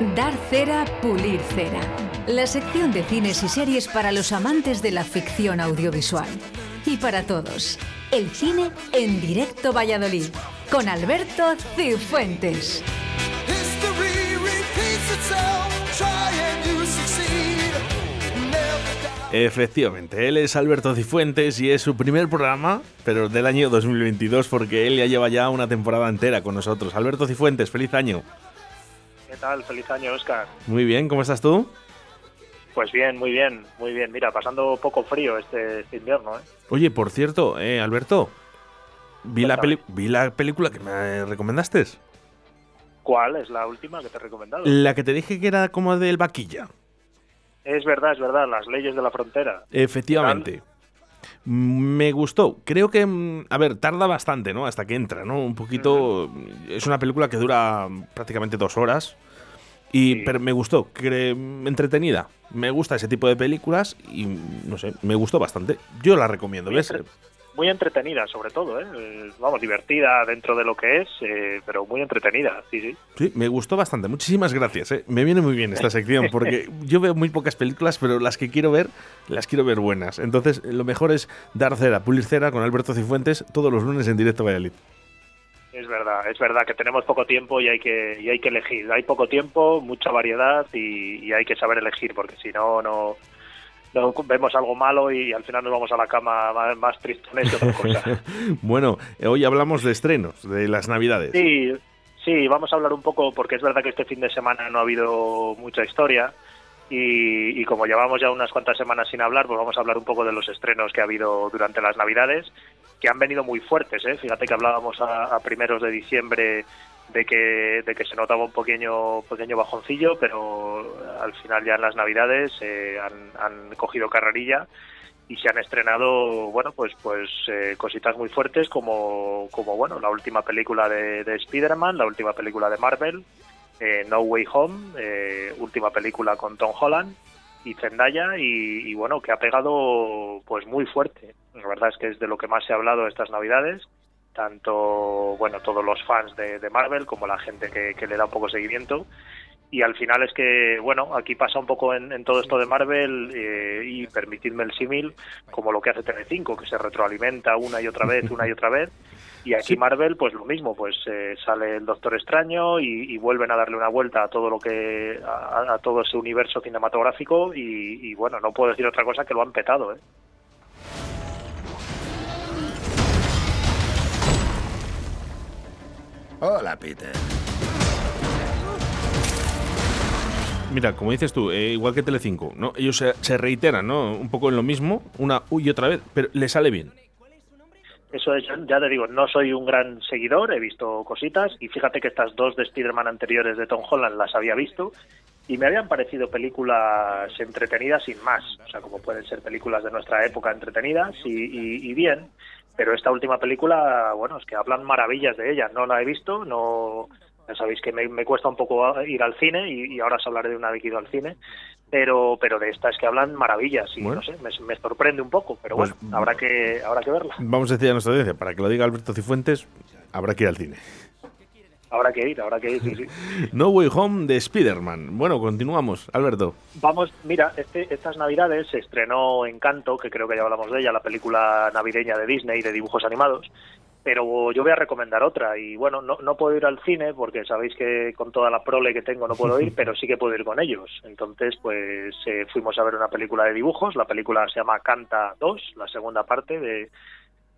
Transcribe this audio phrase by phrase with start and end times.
[0.00, 1.80] Dar cera, pulir cera.
[2.26, 6.28] La sección de cines y series para los amantes de la ficción audiovisual.
[6.86, 7.78] Y para todos,
[8.10, 10.24] el cine en directo Valladolid,
[10.70, 12.82] con Alberto Cifuentes.
[19.30, 24.86] Efectivamente, él es Alberto Cifuentes y es su primer programa, pero del año 2022, porque
[24.86, 26.94] él ya lleva ya una temporada entera con nosotros.
[26.94, 28.22] Alberto Cifuentes, feliz año.
[29.42, 29.64] ¿Qué tal?
[29.64, 30.46] Feliz año, Oscar.
[30.68, 31.68] Muy bien, ¿cómo estás tú?
[32.76, 34.12] Pues bien, muy bien, muy bien.
[34.12, 36.38] Mira, pasando poco frío este, este invierno.
[36.38, 36.42] ¿eh?
[36.68, 38.30] Oye, por cierto, eh, Alberto,
[39.24, 41.86] vi la, vi la película que me recomendaste.
[43.02, 44.62] ¿Cuál es la última que te he recomendado?
[44.64, 46.68] La que te dije que era como del vaquilla.
[47.64, 49.64] Es verdad, es verdad, las leyes de la frontera.
[49.72, 50.62] Efectivamente.
[51.44, 52.60] Me gustó.
[52.64, 54.66] Creo que, mm, a ver, tarda bastante, ¿no?
[54.66, 55.44] Hasta que entra, ¿no?
[55.44, 56.30] Un poquito.
[56.68, 59.16] Es una película que dura prácticamente dos horas.
[59.92, 62.28] Y pero me gustó, entretenida.
[62.50, 65.76] Me gusta ese tipo de películas y no sé, me gustó bastante.
[66.02, 66.92] Yo la recomiendo, ¿ves?
[67.54, 69.30] muy entretenida, sobre todo, ¿eh?
[69.38, 72.96] Vamos, divertida dentro de lo que es, eh, pero muy entretenida, sí, sí.
[73.16, 74.08] Sí, me gustó bastante.
[74.08, 75.04] Muchísimas gracias, ¿eh?
[75.06, 78.50] Me viene muy bien esta sección, porque yo veo muy pocas películas, pero las que
[78.50, 78.88] quiero ver,
[79.28, 80.18] las quiero ver buenas.
[80.18, 84.16] Entonces, lo mejor es dar cera, pulir cera con Alberto Cifuentes todos los lunes en
[84.16, 84.72] directo Valladolid.
[85.82, 88.90] Es verdad, es verdad que tenemos poco tiempo y hay que, y hay que elegir.
[88.92, 93.16] Hay poco tiempo, mucha variedad y, y hay que saber elegir, porque si no, no
[94.24, 97.56] vemos algo malo y al final nos vamos a la cama más, más tristones que
[97.56, 98.22] otra cosa.
[98.62, 101.32] bueno, hoy hablamos de estrenos, de las Navidades.
[101.32, 101.72] Sí,
[102.24, 104.78] sí, vamos a hablar un poco, porque es verdad que este fin de semana no
[104.78, 106.32] ha habido mucha historia.
[106.94, 110.26] Y, como llevamos ya unas cuantas semanas sin hablar, pues vamos a hablar un poco
[110.26, 112.52] de los estrenos que ha habido durante las Navidades,
[113.00, 114.04] que han venido muy fuertes.
[114.04, 114.18] ¿eh?
[114.18, 116.66] Fíjate que hablábamos a primeros de diciembre
[117.12, 121.80] de que, de que se notaba un pequeño, pequeño bajoncillo, pero al final ya en
[121.80, 124.66] las Navidades eh, han, cogido carrerilla
[125.28, 130.10] y se han estrenado, bueno, pues pues eh, cositas muy fuertes como, como, bueno, la
[130.10, 133.24] última película de, de Spider-Man, la última película de Marvel,
[133.82, 137.14] eh, No Way Home, última película con Tom Holland
[137.64, 141.34] y Zendaya y, y, bueno, que ha pegado pues muy fuerte.
[141.54, 143.82] La verdad es que es de lo que más se ha hablado estas Navidades
[144.32, 148.48] tanto bueno todos los fans de, Marvel como la gente que, le da un poco
[148.48, 149.06] seguimiento
[149.70, 153.30] y al final es que bueno aquí pasa un poco en, todo esto de Marvel
[153.34, 155.14] eh, y permitidme el símil
[155.50, 158.70] como lo que hace TV5 que se retroalimenta una y otra vez una y otra
[158.70, 158.90] vez
[159.44, 163.56] y aquí Marvel pues lo mismo pues eh, sale el Doctor Extraño y, vuelven a
[163.56, 168.40] darle una vuelta a todo lo que a, todo ese universo cinematográfico y, y, bueno
[168.40, 169.98] no puedo decir otra cosa que lo han petado ¿eh?
[176.44, 177.12] Hola, Peter.
[180.72, 182.72] Mira, como dices tú, eh, igual que Telecinco, ¿no?
[182.76, 184.16] Ellos se, reiteran, ¿no?
[184.16, 186.90] Un poco en lo mismo, una y otra vez, pero le sale bien.
[188.12, 192.00] Eso es, ya te digo, no soy un gran seguidor, he visto cositas y fíjate
[192.00, 194.92] que estas dos de Spider-Man anteriores de Tom Holland las había visto
[195.48, 199.90] y me habían parecido películas entretenidas sin más, o sea, como pueden ser películas de
[199.90, 202.28] nuestra época entretenidas y bien,
[202.76, 205.70] pero esta última película, bueno, es que hablan maravillas de ella.
[205.74, 207.08] No la he visto, no
[207.48, 210.56] ya sabéis que me, cuesta un poco ir al cine y, ahora os hablaré de
[210.56, 211.36] una vez que ido al cine,
[211.92, 215.58] pero pero de esta es que hablan maravillas y no sé, me, sorprende un poco,
[215.62, 217.34] pero pues bueno, habrá que habrá que verla.
[217.38, 219.68] Vamos a decir a nuestra audiencia, para que lo diga Alberto Cifuentes,
[220.10, 220.76] habrá que ir al cine.
[221.90, 223.04] Habrá que ir, habrá que ir, sí, sí.
[223.52, 225.18] no Way Home de Spider-Man.
[225.18, 226.54] Bueno, continuamos, Alberto.
[226.76, 230.92] Vamos, mira, este, estas navidades se estrenó Encanto, que creo que ya hablamos de ella,
[230.92, 233.52] la película navideña de Disney de dibujos animados,
[234.02, 237.44] pero yo voy a recomendar otra y bueno, no, no puedo ir al cine porque
[237.44, 240.34] sabéis que con toda la prole que tengo no puedo ir, pero sí que puedo
[240.34, 240.90] ir con ellos.
[241.04, 245.34] Entonces, pues eh, fuimos a ver una película de dibujos, la película se llama Canta
[245.38, 246.90] 2, la segunda parte de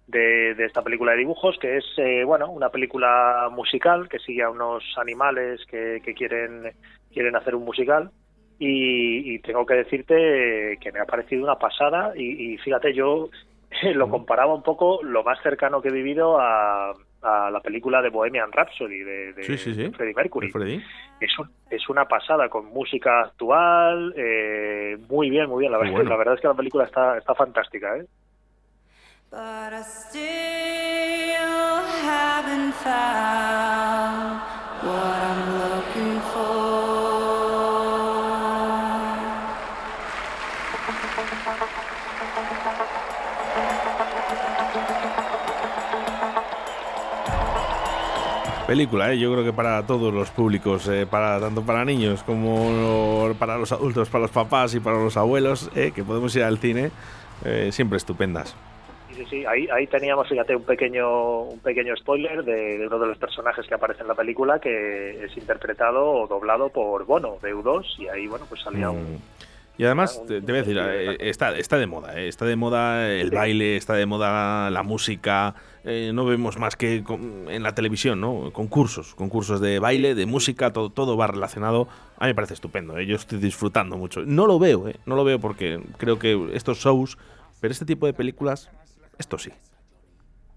[0.06, 4.50] de, esta película de dibujos, que es eh, bueno una película musical que sigue a
[4.50, 6.72] unos animales que, quieren,
[7.12, 8.10] quieren hacer un musical.
[8.58, 13.28] Y, tengo que decirte que me ha parecido una pasada y, fíjate, yo
[13.94, 16.92] lo comparaba un poco lo más cercano que he vivido a,
[17.22, 19.32] la película de Bohemian Rhapsody de,
[19.96, 20.52] Freddie Mercury.
[21.20, 21.30] Es,
[21.70, 25.72] es una pasada con música actual, eh, muy bien, muy bien.
[25.72, 27.96] La, verdad, la verdad es que la película está, está fantástica.
[27.96, 28.04] ¿eh?
[34.84, 35.83] But
[48.66, 49.18] película, ¿eh?
[49.18, 53.72] yo creo que para todos los públicos, eh, para tanto para niños como para los
[53.72, 56.90] adultos, para los papás y para los abuelos, eh, que podemos ir al cine,
[57.44, 58.56] eh, siempre estupendas.
[59.14, 63.18] Sí, sí, ahí, ahí teníamos, fíjate, un pequeño, un pequeño spoiler de, uno de los
[63.18, 67.84] personajes que aparece en la película que es interpretado o doblado por Bono, de U2,
[67.98, 69.20] y ahí, bueno, pues salía un...
[69.76, 73.10] Y además, te, voy a decir, eh, está, está de moda, eh, está de moda
[73.10, 77.02] el baile, está de moda la música, eh, no vemos más que
[77.48, 78.52] en la televisión, ¿no?
[78.52, 81.88] Concursos, concursos de baile, de música, todo, todo va relacionado.
[82.18, 84.22] A mí me parece estupendo, yo estoy disfrutando mucho.
[84.24, 84.96] No lo veo, ¿eh?
[85.06, 87.18] No lo veo porque creo que estos shows,
[87.60, 88.70] pero este tipo de películas,
[89.18, 89.50] esto sí.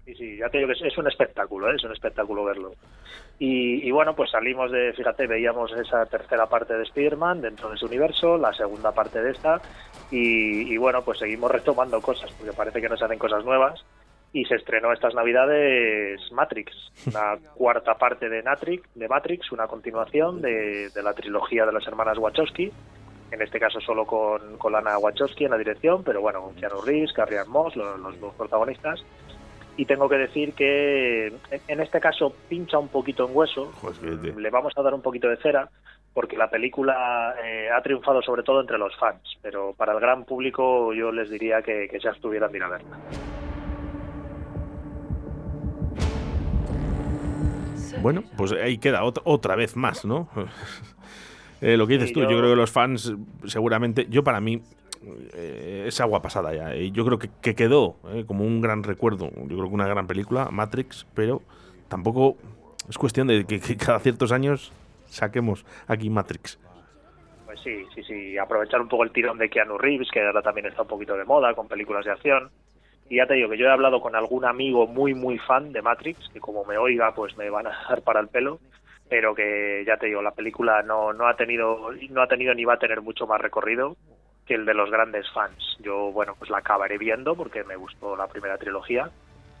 [0.08, 1.74] Sí, sí, ya te digo que es, un espectáculo, ¿eh?
[1.76, 2.72] es un espectáculo verlo.
[3.38, 7.84] Y, bueno, pues salimos de, fíjate, veíamos esa tercera parte de Spider-Man dentro de ese
[7.84, 9.60] universo, la segunda parte de esta,
[10.10, 13.84] y, bueno, pues seguimos retomando cosas, porque parece que nos hacen cosas nuevas.
[14.32, 16.72] Y se estrenó estas navidades Matrix,
[17.12, 22.16] la cuarta parte de Matrix, de Matrix una continuación de, la trilogía de las hermanas
[22.16, 22.72] Wachowski,
[23.30, 26.80] en este caso solo con, con Lana Wachowski en la dirección, pero bueno, con Keanu
[26.80, 29.04] Reeves, Carrie Moss, los dos protagonistas
[29.78, 31.32] y tengo que decir que
[31.68, 33.72] en este caso pincha un poquito en hueso,
[34.02, 35.70] le vamos a dar un poquito de cera,
[36.12, 40.24] porque la película eh, ha triunfado sobre todo entre los fans, pero para el gran
[40.24, 42.98] público yo les diría que, que ya estuvieran bien a verla.
[48.02, 50.28] Bueno, pues ahí queda otra, vez más, ¿no?
[51.60, 53.12] Eh, lo que dices tú, yo creo que los fans
[53.44, 54.62] seguramente, yo para mí
[55.34, 56.74] eh, es agua pasada ya.
[56.74, 59.30] Y yo creo que, quedó eh, como un gran recuerdo.
[59.30, 61.42] Yo creo que una gran película, Matrix, pero
[61.88, 62.36] tampoco
[62.88, 64.72] es cuestión de que, cada ciertos años
[65.06, 66.58] saquemos aquí Matrix.
[67.46, 68.38] Pues sí, sí, sí.
[68.38, 71.24] Aprovechar un poco el tirón de Keanu Reeves, que ahora también está un poquito de
[71.24, 72.50] moda con películas de acción.
[73.10, 75.80] Y ya te digo que yo he hablado con algún amigo muy, muy fan de
[75.80, 78.60] Matrix, que como me oiga, pues me van a dar para el pelo
[79.08, 82.64] pero que ya te digo la película no no ha tenido no ha tenido ni
[82.64, 83.96] va a tener mucho más recorrido
[84.48, 85.76] que el de los grandes fans.
[85.78, 89.10] Yo, bueno, pues la acabaré viendo porque me gustó la primera trilogía,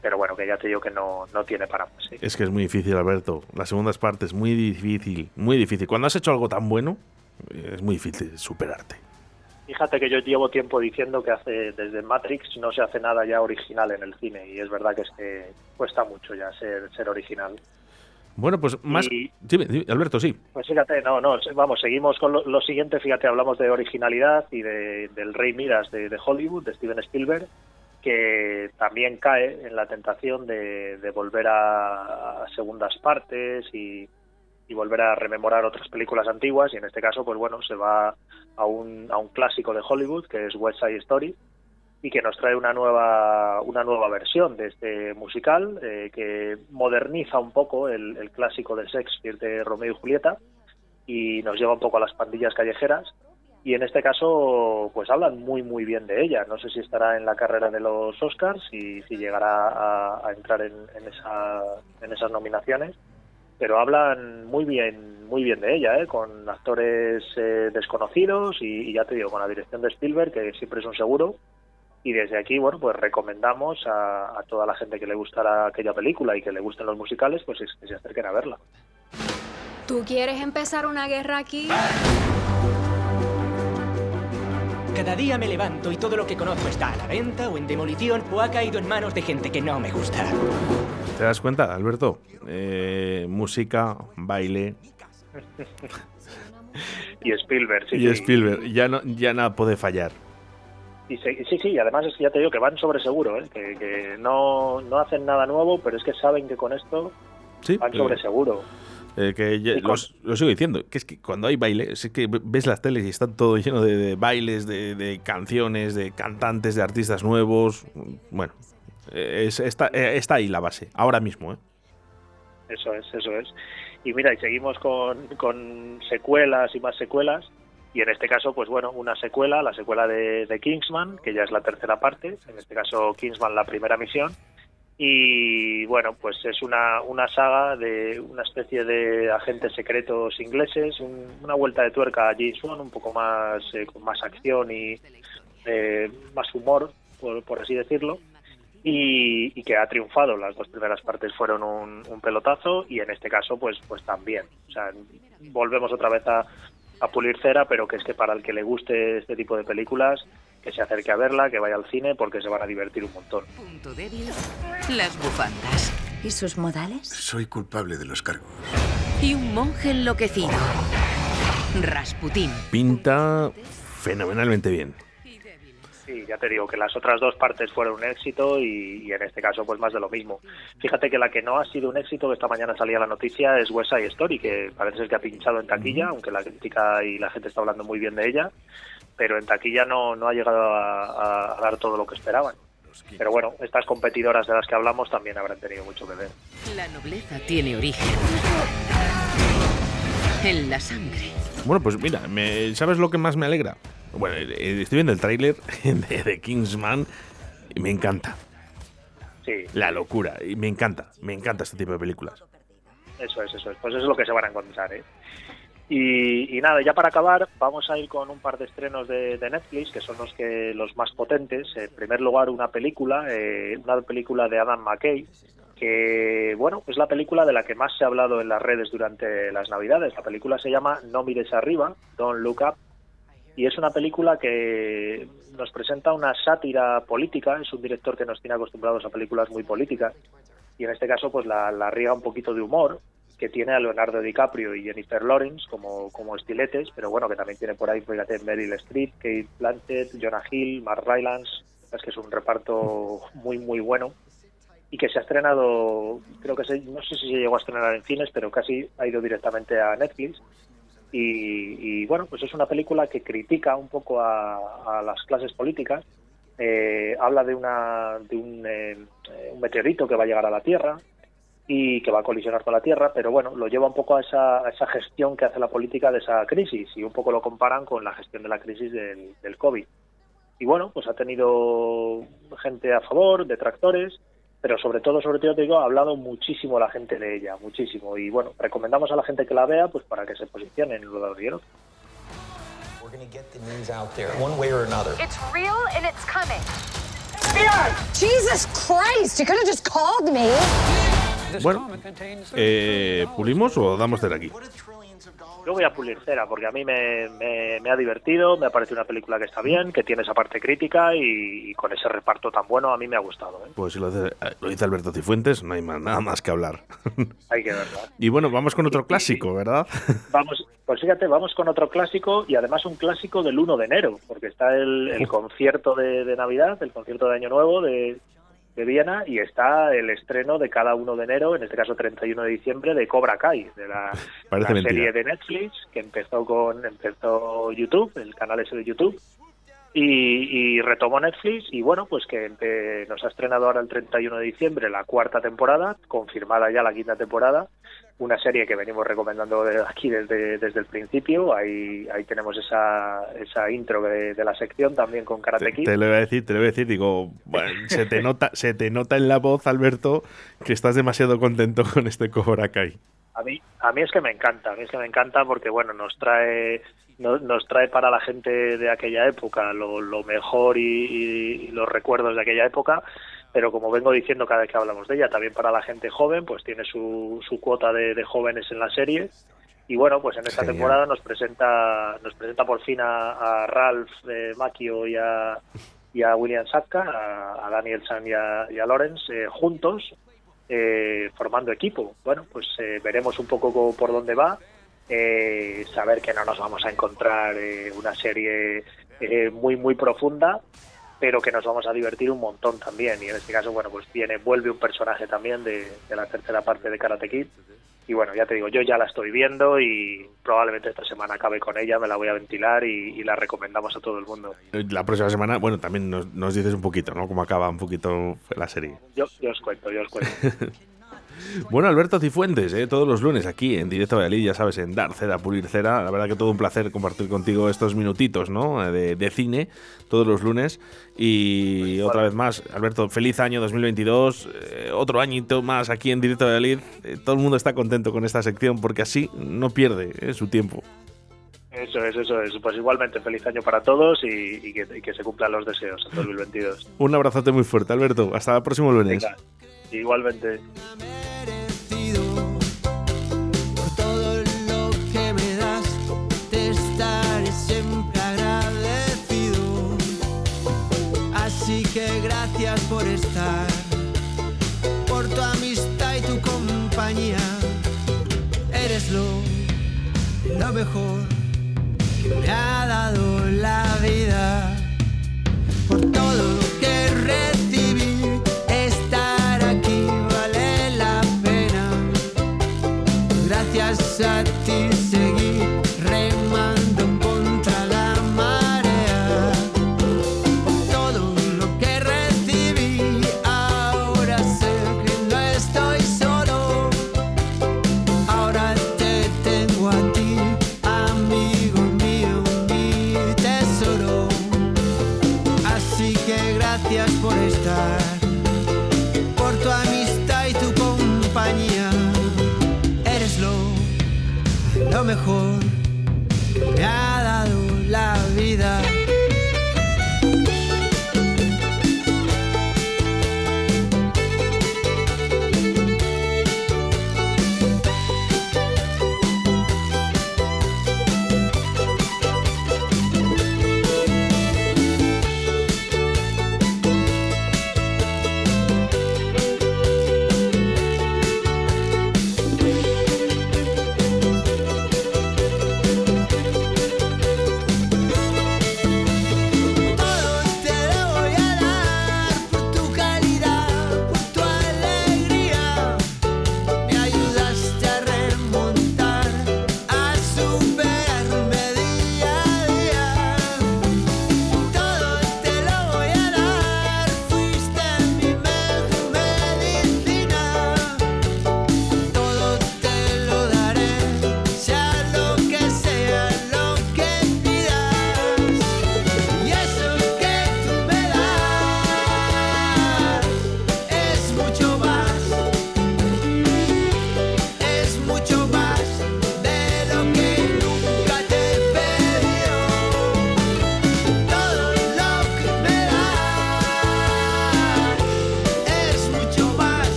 [0.00, 2.08] pero bueno, que ya te digo que no, no tiene para más.
[2.10, 3.44] Es que es muy difícil, Alberto.
[3.54, 5.86] Las segundas partes, muy difícil, muy difícil.
[5.86, 6.96] Cuando has hecho algo tan bueno,
[7.54, 8.96] es muy difícil superarte.
[9.66, 13.42] Fíjate que yo llevo tiempo diciendo que hace desde Matrix no se hace nada ya
[13.42, 17.06] original en el cine y es verdad que es que cuesta mucho ya ser, ser
[17.06, 17.60] original.
[18.38, 19.08] Bueno, pues más...
[19.88, 20.32] Alberto, sí.
[20.52, 25.08] Pues fíjate, no, no, vamos, seguimos con lo, siguiente, fíjate, hablamos de originalidad y de,
[25.08, 27.48] del Rey Miras de, Hollywood, de Steven Spielberg,
[28.00, 34.08] que también cae en la tentación de, volver a, segundas partes y,
[34.68, 38.14] y, volver a rememorar otras películas antiguas y en este caso, pues bueno, se va
[38.56, 41.34] a un, a un clásico de Hollywood que es West Side Story
[42.02, 47.38] y que nos trae una nueva una nueva versión de este musical eh, que moderniza
[47.38, 50.36] un poco el, clásico de Shakespeare de Romeo y Julieta
[51.06, 53.12] y nos lleva un poco a las pandillas callejeras
[53.64, 57.16] y en este caso pues hablan muy muy bien de ella no sé si estará
[57.16, 60.74] en la carrera de los Oscars y si llegará a, entrar en,
[61.04, 61.62] esa,
[62.00, 62.94] en esas nominaciones
[63.58, 66.06] pero hablan muy bien muy bien de ella ¿eh?
[66.06, 70.52] con actores eh, desconocidos y, y ya te digo con la dirección de Spielberg que
[70.52, 71.34] siempre es un seguro
[72.04, 76.36] y desde aquí, bueno, pues recomendamos a, toda la gente que le gustara aquella película
[76.36, 78.58] y que le gusten los musicales, pues que se acerquen a verla.
[79.86, 81.68] ¿Tú quieres empezar una guerra aquí?
[84.94, 87.66] Cada día me levanto y todo lo que conozco está a la venta o en
[87.66, 90.24] demolición o ha caído en manos de gente que no me gusta.
[91.16, 92.18] ¿Te das cuenta, Alberto?
[92.46, 94.74] Eh, música, baile.
[97.22, 97.96] y Spielberg, sí.
[97.96, 100.12] Y Spielberg, ya, no, ya nada puede fallar.
[101.08, 103.48] Y sí, sí, además es que ya te digo que van sobre seguro, ¿eh?
[103.52, 107.12] que, no, no, hacen nada nuevo, pero es que saben que con esto
[107.80, 108.62] van sobre eh, seguro.
[109.16, 112.82] Eh, que lo sigo diciendo, que es que cuando hay baile, es que ves las
[112.82, 117.86] teles y están todo lleno de, bailes, de, canciones, de cantantes, de artistas nuevos.
[118.30, 118.52] Bueno,
[119.10, 121.54] es, está, está ahí la base, ahora mismo.
[121.54, 121.56] ¿eh?
[122.68, 123.48] Eso es, eso es.
[124.04, 127.50] Y mira, y seguimos con, con secuelas y más secuelas
[127.94, 131.50] y en este caso, pues bueno, una secuela, la secuela de, Kingsman, que ya es
[131.50, 134.32] la tercera parte, en este caso Kingsman la primera misión,
[134.98, 140.98] y bueno, pues es una, una saga de una especie de agentes secretos ingleses,
[141.40, 144.96] una vuelta de tuerca a James Bond, un poco más eh, con más acción y
[145.64, 146.90] eh, más humor,
[147.20, 148.18] por, así decirlo,
[148.82, 150.36] y, que ha triunfado.
[150.36, 154.46] Las dos primeras partes fueron un, un, pelotazo y en este caso, pues, pues también.
[154.68, 154.90] O sea,
[155.52, 156.44] volvemos otra vez a,
[157.00, 159.64] a pulir cera, pero que es que para el que le guste este tipo de
[159.64, 160.24] películas,
[160.62, 163.12] que se acerque a verla, que vaya al cine, porque se van a divertir un
[163.12, 163.44] montón.
[163.56, 164.26] Punto débil,
[164.90, 165.92] las bufandas.
[166.24, 167.08] ¿Y sus modales?
[167.08, 168.48] Soy culpable de los cargos.
[169.22, 170.50] Y un monje enloquecido.
[171.80, 172.50] Rasputín.
[172.70, 173.52] Pinta
[174.00, 174.94] fenomenalmente bien.
[176.08, 179.22] Sí, ya te digo que las otras dos partes fueron un éxito y, y, en
[179.22, 180.40] este caso pues más de lo mismo.
[180.80, 183.58] Fíjate que la que no ha sido un éxito, que esta mañana salía la noticia,
[183.58, 187.04] es West Side Story, que parece ser que ha pinchado en taquilla, aunque la crítica
[187.04, 188.50] y la gente está hablando muy bien de ella,
[189.18, 192.54] pero en taquilla no, no ha llegado a, a dar todo lo que esperaban.
[193.18, 196.30] Pero bueno, estas competidoras de las que hablamos también habrán tenido mucho que ver.
[196.74, 198.08] La nobleza tiene origen
[200.42, 201.32] en la sangre.
[201.66, 203.76] Bueno, pues mira, me, ¿sabes lo que más me alegra?
[204.12, 207.06] Bueno, eh, estoy viendo el tráiler de, de, Kingsman
[207.74, 208.36] y me encanta.
[209.44, 209.64] Sí.
[209.74, 210.36] La locura.
[210.46, 212.42] Y me encanta, me encanta este tipo de películas.
[213.18, 213.76] Eso es, eso es.
[213.80, 215.02] Pues eso es lo que se van a encontrar, ¿eh?
[215.90, 219.38] Y, y, nada, ya para acabar, vamos a ir con un par de estrenos de,
[219.38, 221.66] de, Netflix, que son los que los más potentes.
[221.76, 225.26] En primer lugar, una película, eh, una película de Adam McKay,
[225.76, 228.90] que, bueno, es la película de la que más se ha hablado en las redes
[228.90, 230.14] durante las Navidades.
[230.14, 232.74] La película se llama No mires arriba, Don't Look Up,
[233.58, 237.58] y es una película que nos presenta una sátira política.
[237.60, 240.14] Es un director que nos tiene acostumbrados a películas muy políticas,
[240.78, 243.00] y en este caso, pues la, la riega un poquito de humor
[243.36, 247.58] que tiene a Leonardo DiCaprio y Jennifer Lawrence como, como estiletes, pero bueno, que también
[247.58, 251.50] tiene por ahí, fíjate, Meryl Streep, Kate Blanchett, Jonah Hill, Mark Rylance,
[251.92, 254.12] es que es un reparto muy, muy bueno
[254.88, 257.92] y que se ha estrenado, creo que se, no sé si se llegó a estrenar
[257.96, 260.40] en cines, pero casi ha ido directamente a Netflix.
[261.10, 265.52] Y, y bueno, pues es una película que critica un poco a, a las clases
[265.52, 266.04] políticas.
[266.58, 268.98] Eh, habla de, una, de un, eh,
[269.52, 270.98] un meteorito que va a llegar a la Tierra,
[271.70, 274.22] y que va a colisionar con la Tierra, pero bueno, lo lleva un poco a
[274.22, 277.42] esa, a esa, gestión que hace la política de esa crisis y un poco lo
[277.42, 279.84] comparan con la gestión de la crisis del, del COVID.
[280.60, 282.24] Y bueno, pues ha tenido
[282.62, 284.18] gente a favor, detractores,
[284.60, 288.16] pero sobre todo, sobre todo te digo, ha hablado muchísimo la gente de ella, muchísimo.
[288.18, 291.04] Y bueno, recomendamos a la gente que la vea pues para que se posicione en
[291.04, 291.66] lugar de otro.
[293.02, 295.14] We're going to get the news out there one way or another.
[295.18, 296.60] It's real and it's coming.
[298.12, 300.50] Jesus Christ, you could have just called me.
[301.62, 301.88] Bueno,
[302.54, 304.52] eh, ¿pulimos o damos de aquí?
[305.66, 308.70] Yo voy a pulir cera porque a mí me, me, me, ha divertido, me ha
[308.70, 312.08] parecido una película que está bien, que tiene esa parte crítica y, y con ese
[312.08, 313.62] reparto tan bueno a mí me ha gustado.
[313.66, 313.70] ¿eh?
[313.74, 316.80] Pues si lo dice, lo dice Alberto Cifuentes, no hay más, nada más que hablar.
[317.50, 317.98] Hay que verlo.
[318.18, 319.86] Y bueno, vamos con otro clásico, ¿verdad?
[320.30, 324.18] Vamos, pues fíjate, vamos con otro clásico y además un clásico del 1 de enero,
[324.26, 328.18] porque está el, el concierto de, de Navidad, el concierto de Año Nuevo de,
[328.78, 332.42] de Viena y está el estreno de cada 1 de enero, en este caso 31
[332.42, 334.12] de diciembre, de Cobra Kai, de la,
[334.52, 339.20] la serie de Netflix que empezó con empezó YouTube, el canal ese de YouTube.
[339.94, 342.50] Y, y retomó Netflix y bueno, pues que
[343.08, 347.16] nos ha estrenado ahora el 31 de diciembre la cuarta temporada, confirmada ya la quinta
[347.16, 347.68] temporada,
[348.18, 351.54] una serie que venimos recomendando aquí desde, desde el principio.
[351.54, 355.84] Ahí, ahí tenemos esa, esa intro de, de la sección también con Karate Kid.
[355.84, 358.20] Te, te, lo voy a decir, te lo voy a decir, digo, bueno, se te
[358.20, 360.22] nota, se te nota en la voz, Alberto,
[360.64, 362.98] que estás demasiado contento con este Cobra Kai.
[363.38, 365.70] A mí, a mí es que me encanta, a mí es que me encanta porque
[365.70, 366.82] bueno, nos trae
[367.18, 371.88] nos, nos trae para la gente de aquella época lo, lo mejor y, y, los
[371.88, 373.02] recuerdos de aquella época
[373.52, 376.44] pero como vengo diciendo cada vez que hablamos de ella, también para la gente joven,
[376.44, 379.30] pues tiene su, su cuota de, de jóvenes en la serie.
[379.88, 380.76] Y bueno, pues en esta Genial.
[380.76, 385.58] temporada nos presenta, nos presenta por fin a, a Ralph de Macchio y a,
[386.12, 390.14] y a William Satka, a, a Daniel San y a, y a Lawrence, eh, juntos,
[390.68, 392.14] eh, formando equipo.
[392.24, 394.58] Bueno, pues eh, veremos un poco por dónde va.
[395.08, 398.84] Eh, saber que no nos vamos a encontrar eh, una serie
[399.20, 400.60] eh, muy, muy profunda,
[401.18, 403.22] pero que nos vamos a divertir un montón también.
[403.22, 406.60] Y en este caso, bueno, pues viene, vuelve un personaje también de, de la tercera
[406.60, 407.46] parte de Karate Kid.
[408.08, 411.60] Y bueno, ya te digo, yo ya la estoy viendo y probablemente esta semana acabe
[411.60, 414.54] con ella, me la voy a ventilar y, y la recomendamos a todo el mundo.
[414.72, 417.28] La próxima semana, bueno, también nos, nos dices un poquito, ¿no?
[417.28, 418.96] Cómo acaba un poquito la serie.
[419.14, 420.30] Yo, yo os cuento, yo os cuento.
[421.70, 422.86] Bueno, Alberto Cifuentes, ¿eh?
[422.86, 426.02] todos los lunes aquí en Directo Valladolid, ya sabes, en Dar Cera, Pulir Cera.
[426.02, 428.80] La verdad que todo un placer compartir contigo estos minutitos ¿no?
[428.90, 429.68] de, de cine
[430.08, 430.80] todos los lunes.
[431.16, 436.44] Y otra vez más, Alberto, feliz año 2022, eh, otro añito más aquí en Directo
[436.44, 436.78] Valladolid.
[437.04, 440.48] Eh, todo el mundo está contento con esta sección porque así no pierde eh, su
[440.48, 440.82] tiempo.
[441.70, 442.52] Eso es, eso es.
[442.60, 446.04] Pues igualmente, feliz año para todos y, y, que, y que, se cumplan los deseos
[446.10, 446.90] en 2022.
[446.98, 448.32] Un abrazote muy fuerte, Alberto.
[448.34, 449.22] Hasta el próximo lunes.
[449.22, 449.36] Venga,
[449.90, 450.60] igualmente.
[461.34, 463.66] Así que gracias por estar,
[465.06, 465.98] por tu amistad
[466.42, 467.38] compañía.
[468.72, 469.24] Eres lo,
[470.58, 471.20] lo mejor
[472.22, 474.76] que me ha dado la vida.
[475.88, 477.08] Por todo lo que